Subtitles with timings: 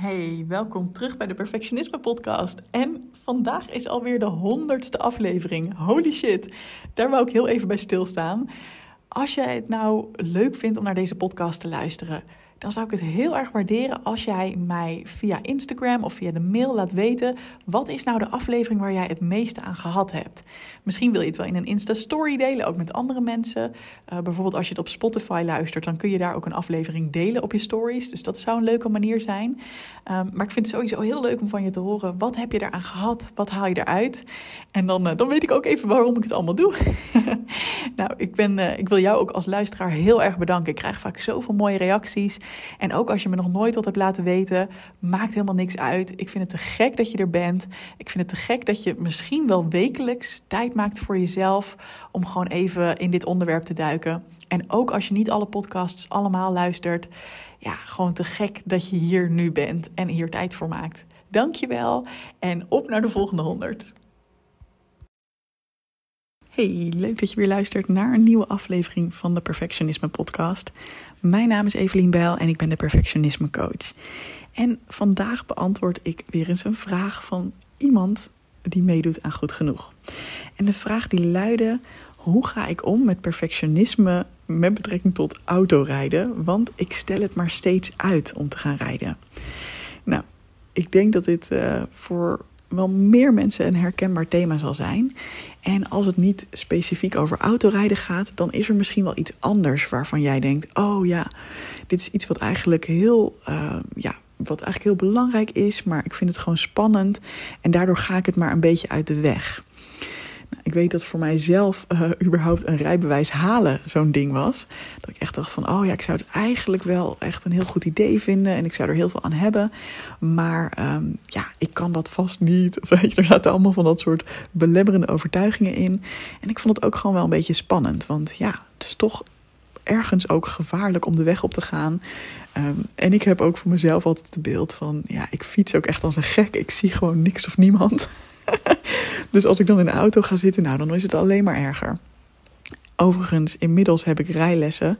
[0.00, 2.62] Hey, welkom terug bij de Perfectionisme Podcast.
[2.70, 5.76] En vandaag is alweer de honderdste aflevering.
[5.76, 6.56] Holy shit,
[6.94, 8.50] daar wou ik heel even bij stilstaan.
[9.08, 12.22] Als jij het nou leuk vindt om naar deze podcast te luisteren,
[12.60, 16.40] dan zou ik het heel erg waarderen als jij mij via Instagram of via de
[16.40, 20.42] mail laat weten wat is nou de aflevering waar jij het meeste aan gehad hebt.
[20.82, 23.74] Misschien wil je het wel in een Insta-story delen, ook met andere mensen.
[24.12, 27.12] Uh, bijvoorbeeld als je het op Spotify luistert, dan kun je daar ook een aflevering
[27.12, 28.10] delen op je stories.
[28.10, 29.60] Dus dat zou een leuke manier zijn.
[30.10, 32.18] Um, maar ik vind het sowieso heel leuk om van je te horen.
[32.18, 33.32] Wat heb je eraan gehad?
[33.34, 34.22] Wat haal je eruit?
[34.70, 36.74] En dan, uh, dan weet ik ook even waarom ik het allemaal doe.
[37.96, 40.72] nou, ik, ben, uh, ik wil jou ook als luisteraar heel erg bedanken.
[40.72, 42.38] Ik krijg vaak zoveel mooie reacties.
[42.78, 44.68] En ook als je me nog nooit wat hebt laten weten,
[44.98, 46.12] maakt helemaal niks uit.
[46.16, 47.66] Ik vind het te gek dat je er bent.
[47.96, 51.76] Ik vind het te gek dat je misschien wel wekelijks tijd maakt voor jezelf
[52.10, 54.24] om gewoon even in dit onderwerp te duiken.
[54.48, 57.08] En ook als je niet alle podcasts allemaal luistert,
[57.58, 61.04] ja, gewoon te gek dat je hier nu bent en hier tijd voor maakt.
[61.28, 62.06] Dankjewel
[62.38, 63.92] en op naar de volgende honderd.
[66.50, 70.70] Hey, leuk dat je weer luistert naar een nieuwe aflevering van de Perfectionisme Podcast.
[71.20, 73.92] Mijn naam is Evelien Bijl en ik ben de Perfectionisme Coach.
[74.52, 78.30] En vandaag beantwoord ik weer eens een vraag van iemand
[78.62, 79.92] die meedoet aan Goed Genoeg.
[80.56, 81.80] En de vraag die luidde:
[82.16, 86.44] hoe ga ik om met perfectionisme met betrekking tot autorijden?
[86.44, 89.16] Want ik stel het maar steeds uit om te gaan rijden.
[90.04, 90.22] Nou,
[90.72, 95.16] ik denk dat dit uh, voor wel meer mensen een herkenbaar thema zal zijn.
[95.60, 99.88] En als het niet specifiek over autorijden gaat, dan is er misschien wel iets anders
[99.88, 101.26] waarvan jij denkt: oh ja,
[101.86, 106.14] dit is iets wat eigenlijk heel, uh, ja, wat eigenlijk heel belangrijk is, maar ik
[106.14, 107.20] vind het gewoon spannend
[107.60, 109.64] en daardoor ga ik het maar een beetje uit de weg.
[110.62, 114.66] Ik weet dat voor mijzelf uh, überhaupt een rijbewijs halen zo'n ding was.
[115.00, 117.64] Dat ik echt dacht van, oh ja, ik zou het eigenlijk wel echt een heel
[117.64, 118.52] goed idee vinden.
[118.52, 119.72] En ik zou er heel veel aan hebben.
[120.18, 122.78] Maar um, ja, ik kan dat vast niet.
[122.88, 126.02] Weet je, er zaten allemaal van dat soort belemmerende overtuigingen in.
[126.40, 128.06] En ik vond het ook gewoon wel een beetje spannend.
[128.06, 129.22] Want ja, het is toch
[129.82, 132.02] ergens ook gevaarlijk om de weg op te gaan.
[132.56, 135.86] Um, en ik heb ook voor mezelf altijd het beeld van, ja, ik fiets ook
[135.86, 136.56] echt als een gek.
[136.56, 138.08] Ik zie gewoon niks of niemand.
[139.30, 141.56] dus als ik dan in de auto ga zitten, nou, dan is het alleen maar
[141.56, 141.98] erger.
[142.96, 144.98] Overigens, inmiddels heb ik rijlessen.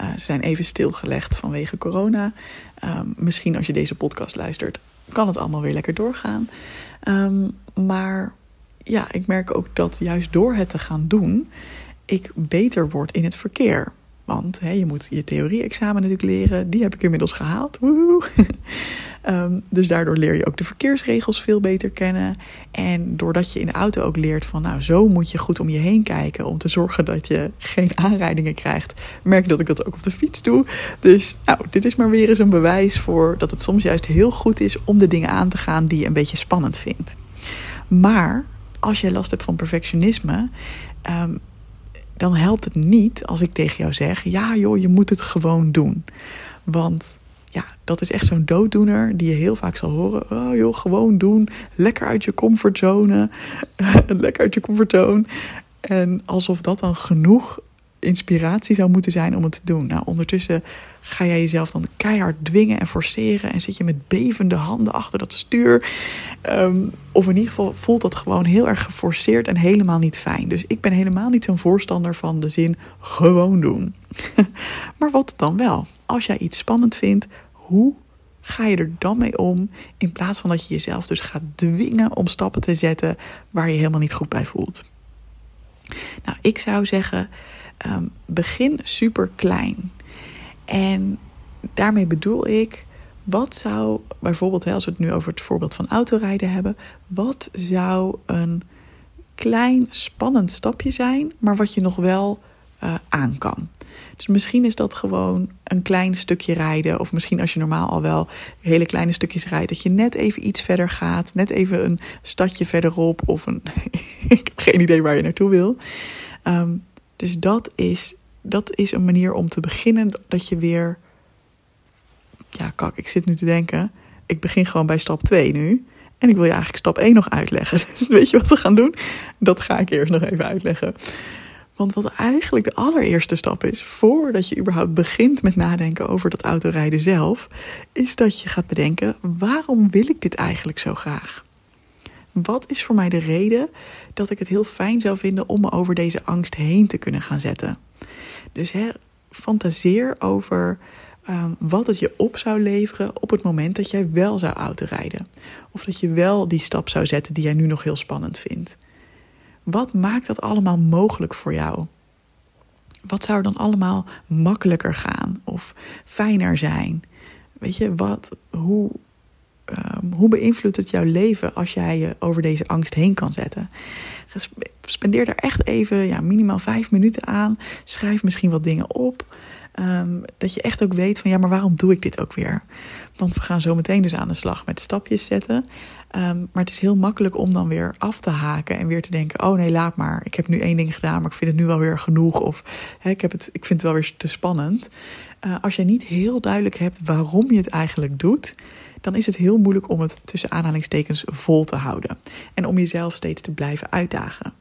[0.00, 2.32] Uh, ze zijn even stilgelegd vanwege corona.
[2.84, 4.78] Um, misschien als je deze podcast luistert,
[5.12, 6.48] kan het allemaal weer lekker doorgaan.
[7.08, 8.32] Um, maar
[8.82, 11.48] ja, ik merk ook dat juist door het te gaan doen,
[12.04, 13.92] ik beter word in het verkeer.
[14.24, 16.70] Want hè, je moet je theorie-examen natuurlijk leren.
[16.70, 17.78] Die heb ik inmiddels gehaald.
[19.28, 22.36] um, dus daardoor leer je ook de verkeersregels veel beter kennen.
[22.70, 25.68] En doordat je in de auto ook leert van, nou, zo moet je goed om
[25.68, 26.46] je heen kijken.
[26.46, 28.94] Om te zorgen dat je geen aanrijdingen krijgt.
[29.22, 30.66] Merk ik dat ik dat ook op de fiets doe.
[31.00, 34.30] Dus nou, dit is maar weer eens een bewijs voor dat het soms juist heel
[34.30, 37.16] goed is om de dingen aan te gaan die je een beetje spannend vindt.
[37.88, 38.44] Maar
[38.80, 40.48] als je last hebt van perfectionisme.
[41.10, 41.38] Um,
[42.18, 45.72] dan helpt het niet als ik tegen jou zeg: ja, joh, je moet het gewoon
[45.72, 46.04] doen.
[46.64, 47.16] Want
[47.50, 50.30] ja, dat is echt zo'n dooddoener die je heel vaak zal horen.
[50.30, 51.48] Oh joh, gewoon doen.
[51.74, 53.30] Lekker uit je comfortzone.
[54.06, 55.24] Lekker uit je comfortzone.
[55.80, 57.58] En alsof dat dan genoeg
[57.98, 59.86] inspiratie zou moeten zijn om het te doen.
[59.86, 60.64] Nou, ondertussen
[61.00, 65.18] ga jij jezelf dan keihard dwingen en forceren en zit je met bevende handen achter
[65.18, 65.90] dat stuur.
[66.50, 70.48] Um, of in ieder geval voelt dat gewoon heel erg geforceerd en helemaal niet fijn.
[70.48, 73.94] Dus ik ben helemaal niet zo'n voorstander van de zin gewoon doen.
[74.98, 75.86] maar wat dan wel?
[76.06, 77.94] Als jij iets spannend vindt, hoe
[78.40, 79.70] ga je er dan mee om?
[79.98, 83.16] In plaats van dat je jezelf dus gaat dwingen om stappen te zetten
[83.50, 84.90] waar je helemaal niet goed bij voelt.
[86.24, 87.28] Nou, ik zou zeggen,
[87.86, 89.92] um, begin super klein.
[90.64, 91.18] En
[91.74, 92.86] daarmee bedoel ik,
[93.24, 98.16] wat zou bijvoorbeeld, als we het nu over het voorbeeld van autorijden hebben, wat zou
[98.26, 98.62] een
[99.34, 102.38] klein spannend stapje zijn, maar wat je nog wel
[102.84, 103.68] uh, aan kan?
[104.16, 107.00] Dus misschien is dat gewoon een klein stukje rijden.
[107.00, 108.28] Of misschien als je normaal al wel
[108.60, 111.34] hele kleine stukjes rijdt, dat je net even iets verder gaat.
[111.34, 113.20] Net even een stadje verderop.
[113.24, 113.62] Of een.
[114.28, 115.76] ik heb geen idee waar je naartoe wil.
[116.44, 116.84] Um,
[117.18, 120.98] dus dat is, dat is een manier om te beginnen dat je weer.
[122.50, 123.90] Ja, kak, ik zit nu te denken.
[124.26, 125.86] Ik begin gewoon bij stap 2 nu.
[126.18, 127.78] En ik wil je eigenlijk stap 1 nog uitleggen.
[127.98, 128.94] Dus weet je wat we gaan doen?
[129.38, 130.94] Dat ga ik eerst nog even uitleggen.
[131.76, 136.42] Want wat eigenlijk de allereerste stap is, voordat je überhaupt begint met nadenken over dat
[136.42, 137.48] autorijden zelf,
[137.92, 141.44] is dat je gaat bedenken: waarom wil ik dit eigenlijk zo graag?
[142.42, 143.68] Wat is voor mij de reden
[144.14, 147.22] dat ik het heel fijn zou vinden om me over deze angst heen te kunnen
[147.22, 147.76] gaan zetten?
[148.52, 148.88] Dus hè,
[149.30, 150.78] fantaseer over
[151.24, 155.26] ehm, wat het je op zou leveren op het moment dat jij wel zou autorijden.
[155.70, 158.76] Of dat je wel die stap zou zetten die jij nu nog heel spannend vindt.
[159.62, 161.86] Wat maakt dat allemaal mogelijk voor jou?
[163.06, 165.74] Wat zou er dan allemaal makkelijker gaan of
[166.04, 167.02] fijner zijn?
[167.52, 168.90] Weet je, wat, hoe,
[169.70, 173.68] um, hoe beïnvloedt het jouw leven als jij je over deze angst heen kan zetten?
[174.84, 177.58] Spendeer daar echt even ja, minimaal vijf minuten aan.
[177.84, 179.36] Schrijf misschien wat dingen op.
[179.80, 182.62] Um, dat je echt ook weet van ja, maar waarom doe ik dit ook weer?
[183.16, 185.64] Want we gaan zo meteen dus aan de slag met stapjes zetten.
[186.16, 189.10] Um, maar het is heel makkelijk om dan weer af te haken en weer te
[189.10, 190.20] denken: oh nee, laat maar.
[190.24, 192.40] Ik heb nu één ding gedaan, maar ik vind het nu wel weer genoeg.
[192.40, 192.64] Of
[193.02, 194.88] ik, heb het, ik vind het wel weer te spannend.
[195.46, 198.54] Uh, als je niet heel duidelijk hebt waarom je het eigenlijk doet,
[199.00, 202.18] dan is het heel moeilijk om het tussen aanhalingstekens vol te houden.
[202.54, 204.52] En om jezelf steeds te blijven uitdagen.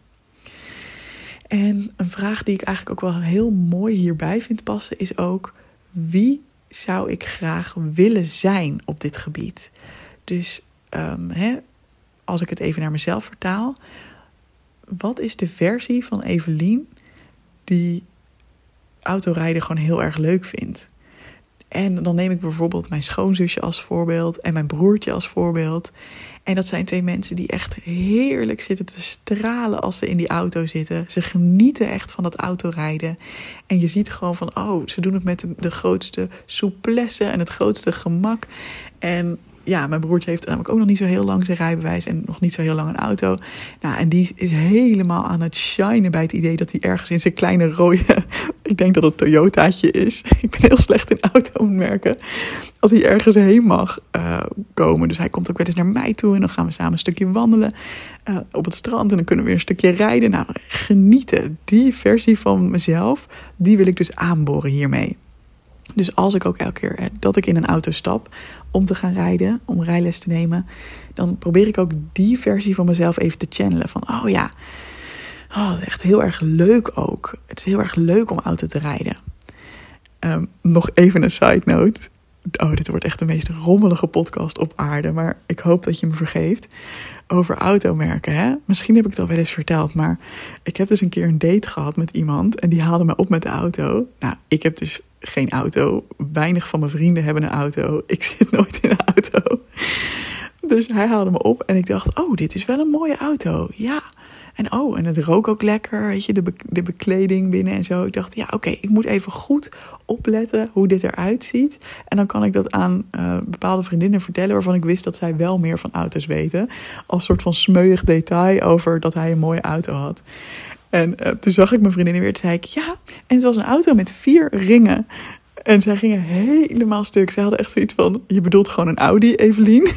[1.47, 5.53] En een vraag die ik eigenlijk ook wel heel mooi hierbij vind passen is ook:
[5.91, 9.71] wie zou ik graag willen zijn op dit gebied?
[10.23, 11.57] Dus um, hè,
[12.23, 13.75] als ik het even naar mezelf vertaal,
[14.97, 16.89] wat is de versie van Evelien
[17.63, 18.03] die
[19.01, 20.87] autorijden gewoon heel erg leuk vindt?
[21.67, 25.91] En dan neem ik bijvoorbeeld mijn schoonzusje als voorbeeld en mijn broertje als voorbeeld.
[26.43, 30.27] En dat zijn twee mensen die echt heerlijk zitten te stralen als ze in die
[30.27, 31.05] auto zitten.
[31.07, 33.15] Ze genieten echt van dat autorijden.
[33.65, 37.49] En je ziet gewoon van, oh, ze doen het met de, grootste souplesse en het
[37.49, 38.47] grootste gemak.
[38.99, 42.23] En ja, mijn broertje heeft namelijk ook nog niet zo heel lang zijn rijbewijs en
[42.25, 43.35] nog niet zo heel lang een auto.
[43.81, 47.19] Nou, en die is helemaal aan het shinen bij het idee dat hij ergens in
[47.19, 48.25] zijn kleine rode,
[48.61, 50.21] ik denk dat het Toyotaatje is.
[50.41, 52.17] Ik ben heel slecht in automerken.
[52.79, 54.39] Als hij ergens heen mag uh,
[54.73, 55.07] komen.
[55.07, 56.99] Dus hij komt ook wel eens naar mij toe en dan gaan we samen een
[56.99, 57.73] stukje wandelen
[58.29, 60.29] uh, op het strand en dan kunnen we weer een stukje rijden.
[60.29, 61.57] Nou, genieten.
[61.63, 65.17] Die versie van mezelf, die wil ik dus aanboren hiermee.
[65.97, 68.35] Dus als ik ook elke keer dat ik in een auto stap
[68.71, 70.65] om te gaan rijden, om rijles te nemen,
[71.13, 73.89] dan probeer ik ook die versie van mezelf even te channelen.
[73.89, 74.51] Van oh ja,
[75.49, 77.33] oh, het is echt heel erg leuk ook.
[77.45, 79.15] Het is heel erg leuk om auto te rijden.
[80.19, 81.99] Um, nog even een side note.
[82.57, 86.07] Oh, dit wordt echt de meest rommelige podcast op aarde, maar ik hoop dat je
[86.07, 86.75] me vergeeft.
[87.27, 88.53] Over automerken, hè?
[88.65, 90.19] Misschien heb ik het al wel eens verteld, maar
[90.63, 93.29] ik heb dus een keer een date gehad met iemand en die haalde me op
[93.29, 94.07] met de auto.
[94.19, 96.07] Nou, ik heb dus geen auto.
[96.31, 98.01] Weinig van mijn vrienden hebben een auto.
[98.07, 99.61] Ik zit nooit in een auto.
[100.67, 103.67] Dus hij haalde me op en ik dacht: Oh, dit is wel een mooie auto.
[103.73, 104.03] Ja.
[104.57, 108.03] En oh, en het rook ook lekker, weet je, de, de bekleding binnen en zo.
[108.03, 109.71] Ik dacht, ja, oké, ik moet even goed
[110.05, 111.77] opletten hoe dit eruit ziet.
[112.07, 115.35] En dan kan ik dat aan uh, bepaalde vriendinnen vertellen waarvan ik wist dat zij
[115.35, 116.69] wel meer van auto's weten.
[117.05, 120.21] Als soort van smeuig detail over dat hij een mooie auto had.
[120.89, 122.33] En uh, toen zag ik mijn vriendin weer.
[122.33, 122.95] Toen zei ik, ja.
[123.27, 125.07] En het was een auto met vier ringen.
[125.63, 127.31] En zij gingen helemaal stuk.
[127.31, 129.87] Ze hadden echt zoiets van, je bedoelt gewoon een Audi, Evelien?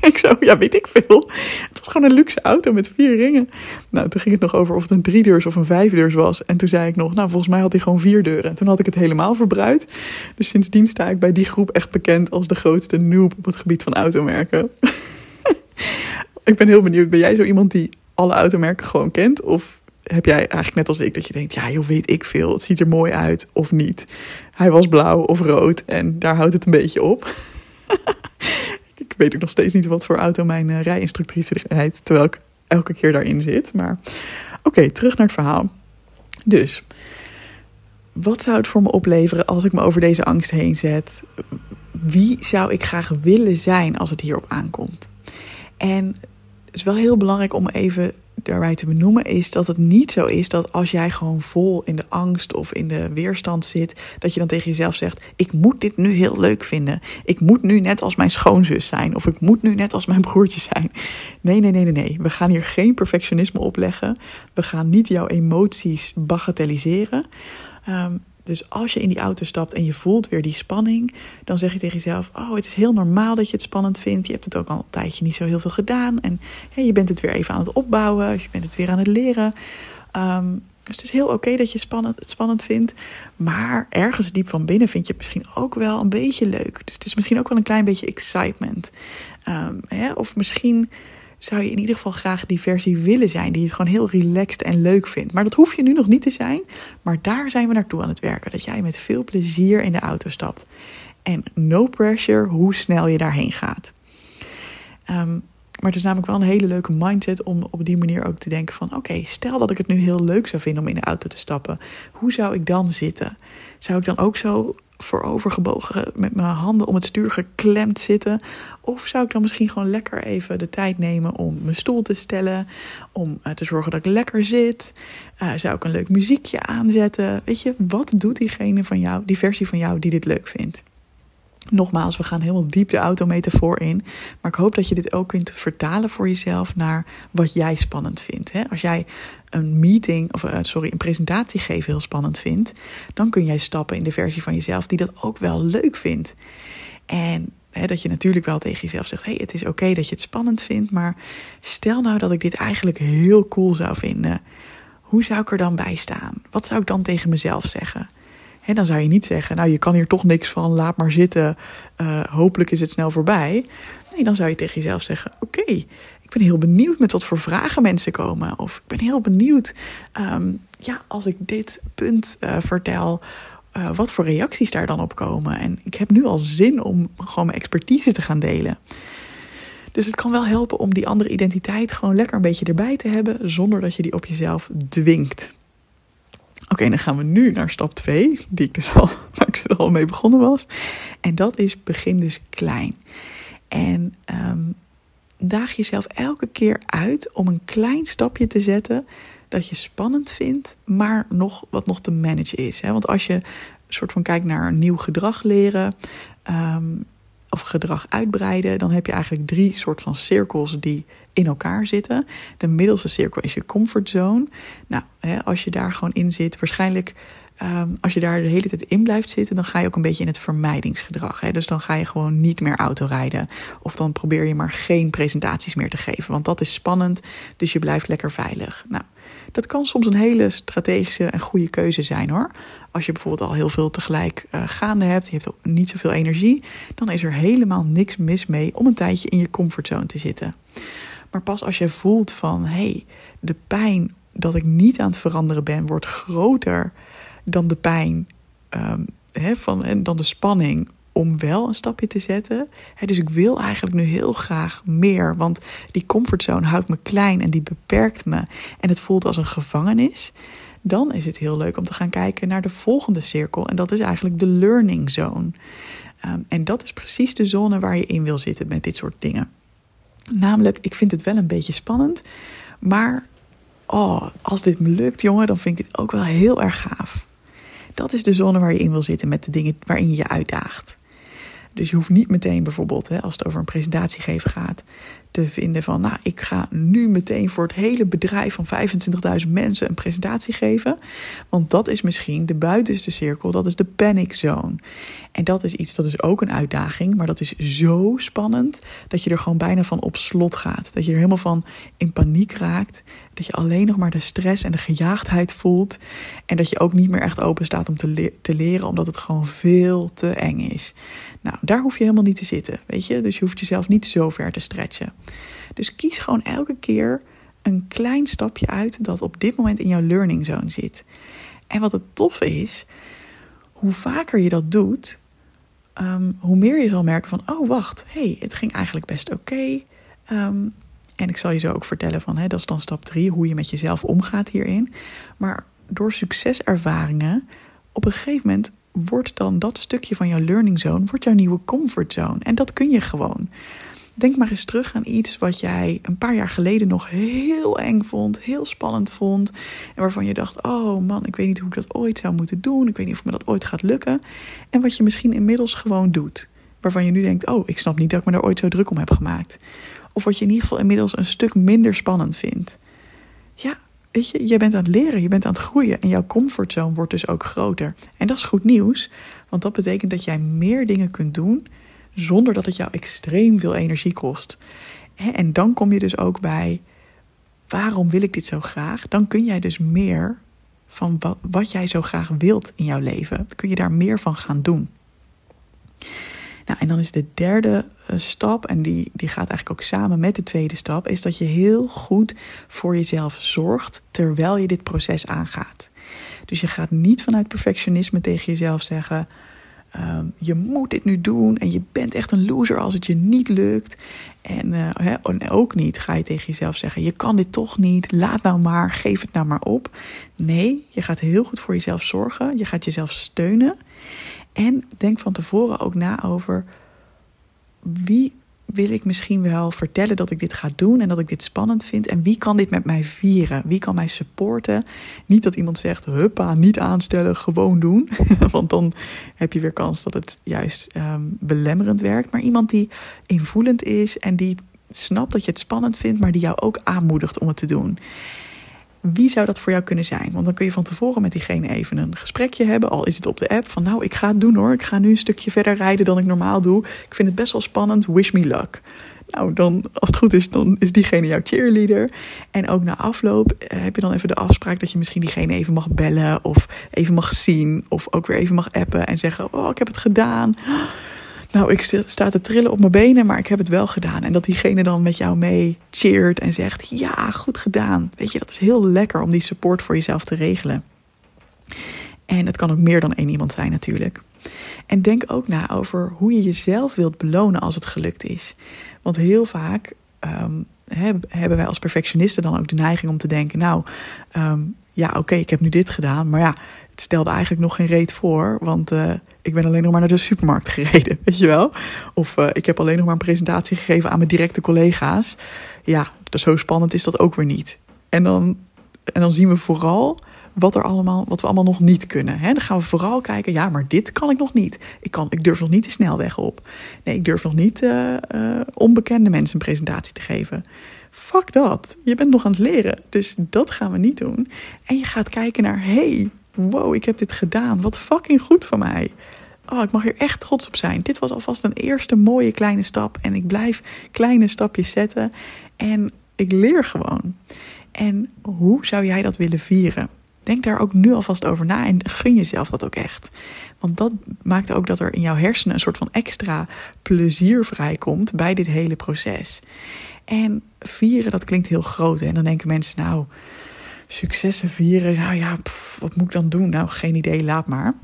[0.08, 1.30] ik zo, ja, weet ik veel.
[1.68, 3.50] Het was gewoon een luxe auto met vier ringen.
[3.88, 6.42] Nou, toen ging het nog over of het een driedeurs of een vijfdeurs was.
[6.44, 8.50] En toen zei ik nog, nou, volgens mij had hij gewoon vier deuren.
[8.50, 9.92] En toen had ik het helemaal verbruikt.
[10.34, 13.56] Dus sindsdien sta ik bij die groep echt bekend als de grootste noob op het
[13.56, 14.70] gebied van automerken.
[16.44, 19.42] ik ben heel benieuwd, ben jij zo iemand die alle automerken gewoon kent?
[19.42, 22.52] Of heb jij eigenlijk net als ik dat je denkt, ja joh, weet ik veel,
[22.52, 24.04] het ziet er mooi uit of niet.
[24.54, 27.34] Hij was blauw of rood en daar houdt het een beetje op.
[29.10, 32.40] ik weet ook nog steeds niet wat voor auto mijn uh, rijinstructrice rijdt, terwijl ik
[32.66, 33.72] elke keer daarin zit.
[33.74, 33.98] Maar
[34.62, 35.72] oké, terug naar het verhaal.
[36.46, 36.82] Dus,
[38.12, 41.22] wat zou het voor me opleveren als ik me over deze angst heen zet?
[41.90, 45.08] Wie zou ik graag willen zijn als het hierop aankomt?
[45.76, 46.16] En
[46.72, 48.12] is wel heel belangrijk om even
[48.42, 51.96] daarbij te benoemen is dat het niet zo is dat als jij gewoon vol in
[51.96, 55.80] de angst of in de weerstand zit, dat je dan tegen jezelf zegt: Ik moet
[55.80, 56.98] dit nu heel leuk vinden.
[57.24, 59.16] Ik moet nu net als mijn schoonzus zijn.
[59.16, 60.92] Of ik moet nu net als mijn broertje zijn.
[61.40, 62.16] Nee, nee, nee, nee, nee.
[62.20, 64.16] We gaan hier geen perfectionisme opleggen.
[64.54, 67.26] We gaan niet jouw emoties bagatelliseren.
[67.88, 71.58] Um, dus als je in die auto stapt en je voelt weer die spanning, dan
[71.58, 74.26] zeg je tegen jezelf: Oh, het is heel normaal dat je het spannend vindt.
[74.26, 76.20] Je hebt het ook al een tijdje niet zo heel veel gedaan.
[76.20, 76.40] En
[76.74, 78.32] je bent het weer even aan het opbouwen.
[78.32, 79.52] Je bent het weer aan het leren.
[80.16, 82.94] Um, dus het is heel oké dat je het spannend vindt.
[83.36, 86.80] Maar ergens diep van binnen vind je het misschien ook wel een beetje leuk.
[86.84, 88.90] Dus het is misschien ook wel een klein beetje excitement.
[89.48, 89.80] Um,
[90.14, 90.90] of misschien
[91.40, 93.52] zou je in ieder geval graag die versie willen zijn.
[93.52, 95.32] Die het gewoon heel relaxed en leuk vindt.
[95.32, 96.60] Maar dat hoef je nu nog niet te zijn.
[97.02, 98.50] Maar daar zijn we naartoe aan het werken.
[98.50, 100.76] Dat jij met veel plezier in de auto stapt.
[101.22, 103.92] En no pressure hoe snel je daarheen gaat.
[105.10, 105.42] Um,
[105.80, 108.48] maar het is namelijk wel een hele leuke mindset om op die manier ook te
[108.48, 108.96] denken van...
[108.96, 111.38] oké, stel dat ik het nu heel leuk zou vinden om in de auto te
[111.38, 111.80] stappen.
[112.12, 113.36] Hoe zou ik dan zitten?
[113.78, 118.42] Zou ik dan ook zo voorovergebogen met mijn handen om het stuur geklemd zitten?
[118.80, 122.14] Of zou ik dan misschien gewoon lekker even de tijd nemen om mijn stoel te
[122.14, 122.68] stellen,
[123.12, 124.92] om uh, te zorgen dat ik lekker zit?
[125.42, 127.42] Uh, zou ik een leuk muziekje aanzetten?
[127.44, 130.82] Weet je, wat doet diegene van jou, die versie van jou die dit leuk vindt?
[131.68, 134.04] Nogmaals, we gaan helemaal diep de autometafoor in.
[134.40, 138.22] Maar ik hoop dat je dit ook kunt vertalen voor jezelf naar wat jij spannend
[138.22, 138.50] vindt.
[138.70, 139.06] Als jij
[139.48, 142.72] een meeting, of sorry, een presentatie geven heel spannend vindt,
[143.14, 146.34] dan kun jij stappen in de versie van jezelf die dat ook wel leuk vindt.
[147.06, 150.20] En dat je natuurlijk wel tegen jezelf zegt: hey, het is oké dat je het
[150.20, 151.16] spannend vindt, maar
[151.60, 154.40] stel nou dat ik dit eigenlijk heel cool zou vinden.
[155.00, 156.34] Hoe zou ik er dan bij staan?
[156.50, 158.06] Wat zou ik dan tegen mezelf zeggen?
[158.74, 161.56] Dan zou je niet zeggen, nou je kan hier toch niks van, laat maar zitten,
[162.00, 163.64] uh, hopelijk is het snel voorbij.
[164.14, 165.72] Nee, dan zou je tegen jezelf zeggen, oké,
[166.22, 168.58] ik ben heel benieuwd met wat voor vragen mensen komen.
[168.58, 169.74] Of ik ben heel benieuwd,
[170.20, 173.20] um, ja, als ik dit punt uh, vertel,
[173.76, 175.58] uh, wat voor reacties daar dan op komen.
[175.58, 178.78] En ik heb nu al zin om gewoon mijn expertise te gaan delen.
[179.92, 183.08] Dus het kan wel helpen om die andere identiteit gewoon lekker een beetje erbij te
[183.08, 185.52] hebben, zonder dat je die op jezelf dwingt.
[186.72, 189.78] Oké, dan gaan we nu naar stap 2, die ik dus al, waar ik dus
[189.78, 190.66] al mee begonnen was.
[191.20, 192.96] En dat is begin dus klein.
[193.68, 194.14] En
[194.50, 194.74] um,
[195.38, 199.06] daag jezelf elke keer uit om een klein stapje te zetten
[199.48, 202.80] dat je spannend vindt, maar nog, wat nog te managen is.
[202.80, 202.92] Hè?
[202.92, 203.42] Want als je een
[203.88, 205.94] soort van kijkt naar nieuw gedrag leren,
[206.50, 207.04] um,
[207.48, 211.04] of gedrag uitbreiden, dan heb je eigenlijk drie soort van cirkels die
[211.40, 212.26] in elkaar zitten.
[212.56, 214.46] De middelste cirkel is je comfortzone.
[214.86, 217.14] Nou, hè, als je daar gewoon in zit, waarschijnlijk
[217.62, 220.02] um, als je daar de hele tijd in blijft zitten, dan ga je ook een
[220.02, 221.40] beetje in het vermijdingsgedrag.
[221.40, 221.52] Hè?
[221.52, 223.46] Dus dan ga je gewoon niet meer autorijden.
[223.82, 226.32] Of dan probeer je maar geen presentaties meer te geven.
[226.32, 227.20] Want dat is spannend,
[227.56, 228.84] dus je blijft lekker veilig.
[228.88, 229.02] Nou,
[229.52, 232.50] dat kan soms een hele strategische en goede keuze zijn hoor.
[232.90, 236.12] Als je bijvoorbeeld al heel veel tegelijk uh, gaande hebt, je hebt ook niet zoveel
[236.12, 240.18] energie, dan is er helemaal niks mis mee om een tijdje in je comfortzone te
[240.18, 240.54] zitten.
[241.30, 243.04] Maar pas als je voelt van hé, hey,
[243.40, 246.92] de pijn dat ik niet aan het veranderen ben, wordt groter
[247.44, 248.28] dan de pijn
[248.70, 249.06] um,
[249.56, 252.68] van, en dan de spanning om wel een stapje te zetten.
[253.04, 255.58] dus ik wil eigenlijk nu heel graag meer, want
[255.90, 258.42] die comfortzone houdt me klein en die beperkt me
[258.80, 260.32] en het voelt als een gevangenis.
[260.80, 263.92] Dan is het heel leuk om te gaan kijken naar de volgende cirkel en dat
[263.92, 265.50] is eigenlijk de learning zone.
[266.26, 269.14] Um, en dat is precies de zone waar je in wil zitten met dit soort
[269.18, 269.50] dingen.
[270.32, 272.22] Namelijk, ik vind het wel een beetje spannend,
[272.78, 273.26] maar
[273.86, 277.26] oh, als dit me lukt, jongen, dan vind ik het ook wel heel erg gaaf.
[277.94, 280.28] Dat is de zone waar je in wil zitten met de dingen waarin je je
[280.28, 280.96] uitdaagt.
[281.72, 284.82] Dus je hoeft niet meteen bijvoorbeeld, hè, als het over een presentatie geven gaat,
[285.30, 288.66] te vinden van, nou, ik ga nu meteen voor het hele bedrijf van
[289.44, 290.98] 25.000 mensen een presentatie geven.
[291.48, 294.74] Want dat is misschien de buitenste cirkel, dat is de panic zone.
[295.32, 299.22] En dat is iets, dat is ook een uitdaging, maar dat is zo spannend dat
[299.22, 300.90] je er gewoon bijna van op slot gaat.
[300.94, 301.64] Dat je er helemaal van
[301.96, 303.02] in paniek raakt.
[303.34, 305.98] Dat je alleen nog maar de stress en de gejaagdheid voelt.
[306.46, 309.16] En dat je ook niet meer echt open staat om te, te leren, omdat het
[309.16, 310.94] gewoon veel te eng is.
[311.40, 313.20] Nou, daar hoef je helemaal niet te zitten, weet je.
[313.20, 315.12] Dus je hoeft jezelf niet zo ver te stretchen.
[315.74, 317.22] Dus kies gewoon elke keer
[317.62, 321.04] een klein stapje uit dat op dit moment in jouw learning zone zit.
[321.66, 322.86] En wat het toffe is,
[323.72, 325.18] hoe vaker je dat doet,
[326.00, 329.80] um, hoe meer je zal merken van, oh wacht, hey, het ging eigenlijk best oké.
[330.32, 330.74] Um,
[331.16, 333.48] en ik zal je zo ook vertellen van, hè, dat is dan stap drie, hoe
[333.48, 334.92] je met jezelf omgaat hierin.
[335.36, 337.48] Maar door succeservaringen,
[337.92, 341.60] op een gegeven moment wordt dan dat stukje van jouw learning zone, wordt jouw nieuwe
[341.64, 342.38] comfort zone.
[342.38, 343.48] En dat kun je gewoon.
[344.20, 348.02] Denk maar eens terug aan iets wat jij een paar jaar geleden nog heel eng
[348.02, 349.50] vond, heel spannend vond.
[349.94, 352.60] En waarvan je dacht: oh man, ik weet niet hoe ik dat ooit zou moeten
[352.60, 352.88] doen.
[352.88, 354.20] Ik weet niet of me dat ooit gaat lukken.
[354.70, 356.48] En wat je misschien inmiddels gewoon doet.
[356.80, 358.90] Waarvan je nu denkt: oh, ik snap niet dat ik me daar ooit zo druk
[358.90, 359.56] om heb gemaakt.
[360.12, 362.78] Of wat je in ieder geval inmiddels een stuk minder spannend vindt.
[363.54, 363.78] Ja,
[364.10, 366.94] weet je, je bent aan het leren, je bent aan het groeien en jouw comfortzone
[366.94, 367.94] wordt dus ook groter.
[368.16, 369.10] En dat is goed nieuws,
[369.48, 371.66] want dat betekent dat jij meer dingen kunt doen
[372.20, 374.58] zonder dat het jou extreem veel energie kost.
[375.34, 376.80] En dan kom je dus ook bij
[377.68, 379.08] waarom wil ik dit zo graag?
[379.08, 380.38] Dan kun jij dus meer
[380.86, 383.48] van wat, wat jij zo graag wilt in jouw leven.
[383.56, 384.88] kun je daar meer van gaan doen.
[386.66, 390.20] Nou, en dan is de derde eh, stap, en die, die gaat eigenlijk ook samen
[390.20, 392.34] met de tweede stap, is dat je heel goed
[392.68, 395.90] voor jezelf zorgt terwijl je dit proces aangaat.
[396.44, 399.26] Dus je gaat niet vanuit perfectionisme tegen jezelf zeggen:
[399.96, 403.14] uh, je moet dit nu doen en je bent echt een loser als het je
[403.14, 404.02] niet lukt.
[404.40, 408.12] En, hè, en ook niet ga je tegen jezelf zeggen: je kan dit toch niet,
[408.12, 409.90] laat nou maar, geef het nou maar op.
[410.36, 413.76] Nee, je gaat heel goed voor jezelf zorgen, je gaat jezelf steunen.
[414.52, 416.64] En denk van tevoren ook na over
[417.80, 418.32] wie
[418.74, 421.84] wil ik misschien wel vertellen dat ik dit ga doen en dat ik dit spannend
[421.84, 422.06] vind.
[422.06, 423.62] En wie kan dit met mij vieren?
[423.64, 424.84] Wie kan mij supporten?
[425.26, 428.08] Niet dat iemand zegt, huppa, niet aanstellen, gewoon doen.
[428.50, 428.92] Want dan
[429.34, 432.32] heb je weer kans dat het juist um, belemmerend werkt.
[432.32, 432.88] Maar iemand die
[433.26, 434.56] invoelend is en die
[434.90, 437.98] snapt dat je het spannend vindt, maar die jou ook aanmoedigt om het te doen.
[439.00, 440.30] Wie zou dat voor jou kunnen zijn?
[440.32, 442.90] Want dan kun je van tevoren met diegene even een gesprekje hebben.
[442.90, 444.72] Al is het op de app van nou, ik ga het doen hoor.
[444.72, 446.84] Ik ga nu een stukje verder rijden dan ik normaal doe.
[446.84, 448.06] Ik vind het best wel spannend.
[448.06, 448.80] Wish me luck.
[449.26, 452.10] Nou, dan, als het goed is, dan is diegene jouw cheerleader.
[452.50, 455.52] En ook na afloop eh, heb je dan even de afspraak dat je misschien diegene
[455.52, 456.44] even mag bellen.
[456.44, 457.84] Of even mag zien.
[457.88, 460.54] Of ook weer even mag appen en zeggen: Oh, ik heb het gedaan
[461.52, 464.22] nou, ik sta te trillen op mijn benen, maar ik heb het wel gedaan.
[464.22, 468.10] En dat diegene dan met jou mee cheert en zegt, ja, goed gedaan.
[468.16, 470.82] Weet je, dat is heel lekker om die support voor jezelf te regelen.
[472.26, 474.22] En het kan ook meer dan één iemand zijn natuurlijk.
[474.86, 478.54] En denk ook na over hoe je jezelf wilt belonen als het gelukt is.
[479.02, 480.66] Want heel vaak um,
[481.28, 483.82] hebben wij als perfectionisten dan ook de neiging om te denken: Nou,
[484.36, 486.54] um, ja, oké, ik heb nu dit gedaan, maar ja,
[487.00, 489.10] stelde eigenlijk nog geen reet voor, want uh,
[489.42, 491.70] ik ben alleen nog maar naar de supermarkt gereden, weet je wel?
[492.14, 495.36] Of uh, ik heb alleen nog maar een presentatie gegeven aan mijn directe collega's.
[495.84, 497.78] Ja, zo spannend is dat ook weer niet.
[498.08, 498.56] En dan,
[499.04, 500.18] en dan zien we vooral
[500.52, 502.38] wat, er allemaal, wat we allemaal nog niet kunnen.
[502.38, 502.52] Hè?
[502.52, 504.78] Dan gaan we vooral kijken, ja, maar dit kan ik nog niet.
[505.00, 506.68] Ik, kan, ik durf nog niet de snelweg op.
[507.04, 508.16] Nee, ik durf nog niet uh,
[508.74, 510.62] onbekende mensen een presentatie te geven.
[511.10, 511.96] Fuck dat.
[512.04, 513.00] Je bent nog aan het leren.
[513.08, 514.50] Dus dat gaan we niet doen.
[514.84, 517.80] En je gaat kijken naar, hey, wow, ik heb dit gedaan.
[517.80, 519.12] Wat fucking goed van mij.
[519.68, 521.00] Oh, ik mag hier echt trots op zijn.
[521.02, 523.18] Dit was alvast een eerste mooie kleine stap.
[523.20, 525.30] En ik blijf kleine stapjes zetten.
[525.76, 527.34] En ik leer gewoon.
[527.92, 530.08] En hoe zou jij dat willen vieren?
[530.42, 533.36] Denk daar ook nu alvast over na en gun jezelf dat ook echt.
[533.78, 536.66] Want dat maakt ook dat er in jouw hersenen een soort van extra
[537.02, 539.60] plezier vrijkomt bij dit hele proces.
[540.24, 542.20] En vieren, dat klinkt heel groot.
[542.20, 543.24] En dan denken mensen, nou,
[544.12, 545.14] successen vieren.
[545.14, 545.56] Nou ja,
[545.98, 546.68] wat moet ik dan doen?
[546.68, 547.94] Nou, geen idee, laat maar.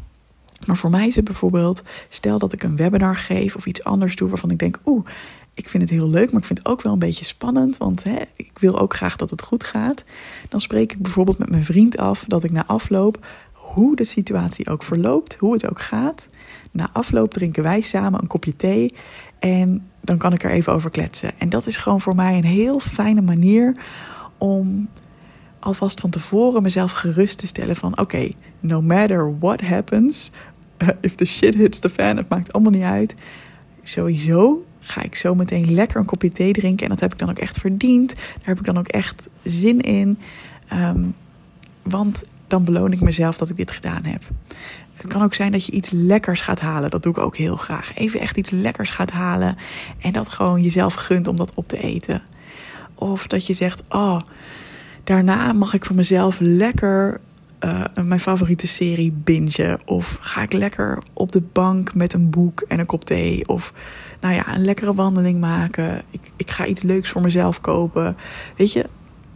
[0.66, 4.16] Maar voor mij is het bijvoorbeeld, stel dat ik een webinar geef of iets anders
[4.16, 5.06] doe waarvan ik denk, oeh,
[5.54, 8.04] ik vind het heel leuk, maar ik vind het ook wel een beetje spannend, want
[8.04, 10.04] hè, ik wil ook graag dat het goed gaat.
[10.48, 14.68] Dan spreek ik bijvoorbeeld met mijn vriend af dat ik na afloop, hoe de situatie
[14.68, 16.28] ook verloopt, hoe het ook gaat,
[16.70, 18.94] na afloop drinken wij samen een kopje thee
[19.38, 21.38] en dan kan ik er even over kletsen.
[21.38, 23.76] En dat is gewoon voor mij een heel fijne manier
[24.38, 24.88] om
[25.66, 28.28] alvast van tevoren mezelf gerust te stellen van oké,
[28.60, 30.30] no matter what happens,
[31.00, 33.14] if the shit hits the fan, het maakt allemaal niet uit.
[33.82, 37.30] Sowieso ga ik zo meteen lekker een kopje thee drinken en dat heb ik dan
[37.30, 38.14] ook echt verdiend.
[38.16, 40.18] Daar heb ik dan ook echt zin in.
[40.72, 41.14] Um,
[41.82, 44.22] want dan beloon ik mezelf dat ik dit gedaan heb.
[44.96, 46.90] Het kan ook zijn dat je iets lekkers gaat halen.
[46.90, 47.94] Dat doe ik ook heel graag.
[47.94, 49.56] Even echt iets lekkers gaat halen.
[49.98, 52.22] En dat gewoon jezelf gunt om dat op te eten.
[52.94, 54.18] Of dat je zegt: Oh,
[55.06, 57.20] Daarna mag ik van mezelf lekker
[57.64, 59.80] uh, mijn favoriete serie bingen.
[59.84, 63.48] Of ga ik lekker op de bank met een boek en een kop thee.
[63.48, 63.72] Of
[64.20, 66.02] nou ja, een lekkere wandeling maken.
[66.10, 68.16] Ik, ik ga iets leuks voor mezelf kopen.
[68.56, 68.86] Weet je,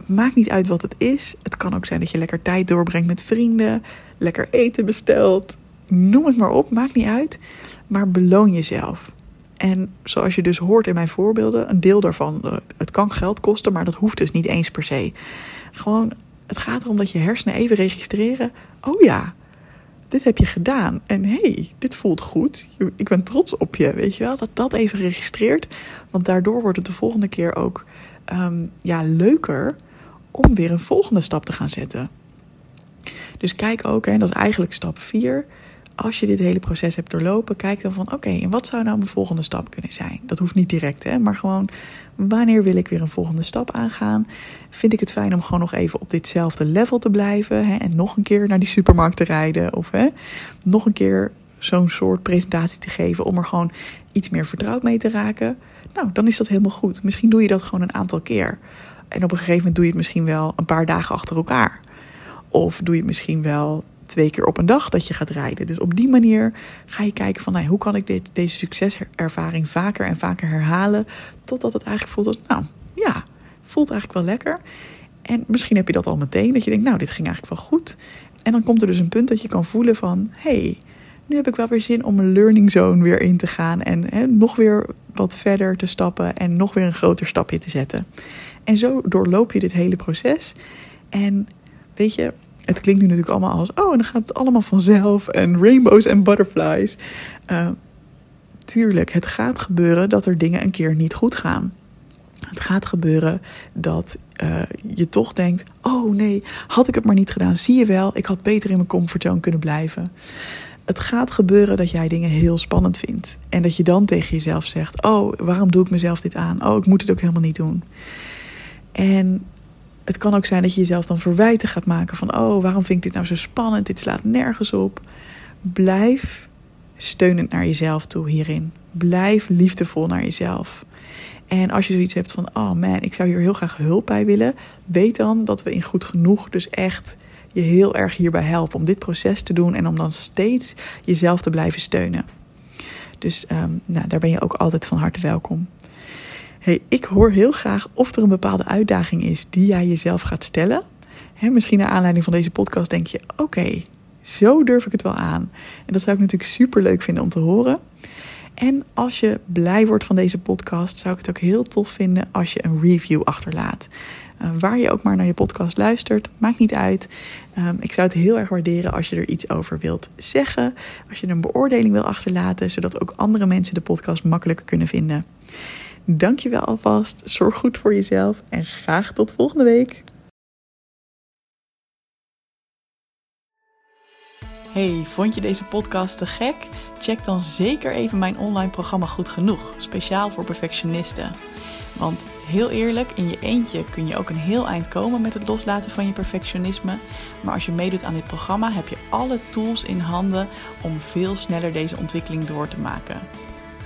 [0.05, 1.35] maakt niet uit wat het is.
[1.43, 3.83] Het kan ook zijn dat je lekker tijd doorbrengt met vrienden.
[4.17, 5.57] Lekker eten bestelt.
[5.87, 7.39] Noem het maar op, maakt niet uit.
[7.87, 9.11] Maar beloon jezelf.
[9.61, 13.39] En zoals je dus hoort in mijn voorbeelden, een deel daarvan, eh, het kan geld
[13.39, 15.11] kosten, maar dat hoeft dus niet eens per se.
[15.71, 16.11] Gewoon,
[16.47, 18.51] het gaat erom dat je hersenen even registreren.
[18.81, 19.33] Oh ja,
[20.07, 21.01] dit heb je gedaan.
[21.05, 22.67] En hey, dit voelt goed.
[22.95, 24.37] Ik ben trots op je, weet je wel.
[24.37, 25.67] Dat dat even registreert.
[26.09, 27.85] Want daardoor wordt het de volgende keer ook
[28.33, 29.75] um, ja, leuker
[30.31, 32.07] om weer een volgende stap te gaan zetten.
[33.37, 35.45] Dus kijk ook, en dat is eigenlijk stap 4
[35.95, 38.97] als je dit hele proces hebt doorlopen, kijk dan van oké, en wat zou nou
[38.97, 40.19] mijn volgende stap kunnen zijn?
[40.23, 41.69] Dat hoeft niet direct, hè, maar gewoon
[42.15, 44.27] wanneer wil ik weer een volgende stap aangaan?
[44.69, 47.95] Vind ik het fijn om gewoon nog even op ditzelfde level te blijven hè, en
[47.95, 50.07] nog een keer naar die supermarkt te rijden of hè,
[50.63, 53.71] nog een keer zo'n soort presentatie te geven om er gewoon
[54.11, 55.57] iets meer vertrouwd mee te raken?
[55.93, 57.03] Nou, dan is dat helemaal goed.
[57.03, 58.57] Misschien doe je dat gewoon een aantal keer.
[59.07, 61.79] En op een gegeven moment doe je het misschien wel een paar dagen achter elkaar.
[62.49, 65.67] Of doe je het misschien wel twee keer op een dag dat je gaat rijden.
[65.67, 66.53] Dus op die manier
[66.85, 71.07] ga je kijken van nou, hoe kan ik dit, deze succeservaring vaker en vaker herhalen.
[71.43, 73.23] Totdat het eigenlijk voelt als, nou ja,
[73.61, 74.59] voelt eigenlijk wel lekker.
[75.21, 77.67] En misschien heb je dat al meteen, dat je denkt, nou, dit ging eigenlijk wel
[77.67, 77.97] goed.
[78.43, 80.77] En dan komt er dus een punt dat je kan voelen van, hey,
[81.25, 83.81] nu heb ik wel weer zin om een learning zone weer in te gaan.
[83.81, 88.05] En nog weer wat verder te stappen en nog weer een groter stapje te zetten.
[88.63, 90.53] En zo doorloop je dit hele proces.
[91.09, 91.47] En
[91.95, 92.33] weet je,
[92.65, 96.05] het klinkt nu natuurlijk allemaal als, oh, en dan gaat het allemaal vanzelf en rainbows
[96.05, 96.97] en butterflies.
[97.51, 97.69] Uh,
[98.65, 101.73] tuurlijk, het gaat gebeuren dat er dingen een keer niet goed gaan.
[102.49, 103.41] Het gaat gebeuren
[103.73, 104.61] dat uh,
[104.95, 107.57] je toch denkt: oh nee, had ik het maar niet gedaan.
[107.57, 110.07] Zie je wel, ik had beter in mijn comfortzone kunnen blijven.
[110.85, 113.37] Het gaat gebeuren dat jij dingen heel spannend vindt.
[113.49, 116.65] En dat je dan tegen jezelf zegt: Oh, waarom doe ik mezelf dit aan?
[116.67, 117.83] Oh, ik moet het ook helemaal niet doen.
[118.91, 119.45] En
[120.03, 122.97] het kan ook zijn dat je jezelf dan verwijten gaat maken van: Oh, waarom vind
[122.97, 123.85] ik dit nou zo spannend?
[123.85, 124.99] Dit slaat nergens op.
[125.61, 126.49] Blijf
[126.97, 128.71] steunend naar jezelf toe hierin.
[128.91, 130.85] Blijf liefdevol naar jezelf.
[131.47, 134.25] En als je zoiets hebt van: Oh man, ik zou hier heel graag hulp bij
[134.25, 134.55] willen.
[134.85, 137.17] Weet dan dat we in goed genoeg dus echt
[137.53, 141.41] je heel erg hierbij helpen om dit proces te doen en om dan steeds jezelf
[141.41, 142.25] te blijven steunen.
[143.17, 145.67] Dus um, nou, daar ben je ook altijd van harte welkom.
[146.61, 150.43] Hey, ik hoor heel graag of er een bepaalde uitdaging is die jij jezelf gaat
[150.43, 150.83] stellen.
[151.33, 153.81] He, misschien naar aanleiding van deze podcast denk je: oké,
[154.21, 155.51] zo durf ik het wel aan.
[155.85, 157.79] En dat zou ik natuurlijk super leuk vinden om te horen.
[158.53, 162.27] En als je blij wordt van deze podcast, zou ik het ook heel tof vinden
[162.31, 163.87] als je een review achterlaat.
[164.41, 167.07] Uh, waar je ook maar naar je podcast luistert, maakt niet uit.
[167.57, 170.73] Um, ik zou het heel erg waarderen als je er iets over wilt zeggen.
[171.09, 175.25] Als je een beoordeling wil achterlaten, zodat ook andere mensen de podcast makkelijker kunnen vinden.
[176.05, 177.21] Dankjewel alvast.
[177.25, 180.03] Zorg goed voor jezelf en graag tot volgende week.
[184.71, 186.55] Hey, vond je deze podcast te gek?
[186.99, 191.31] Check dan zeker even mijn online programma Goed Genoeg, speciaal voor perfectionisten.
[191.97, 195.47] Want heel eerlijk, in je eentje kun je ook een heel eind komen met het
[195.47, 196.97] loslaten van je perfectionisme.
[197.41, 200.47] Maar als je meedoet aan dit programma, heb je alle tools in handen
[200.81, 203.19] om veel sneller deze ontwikkeling door te maken.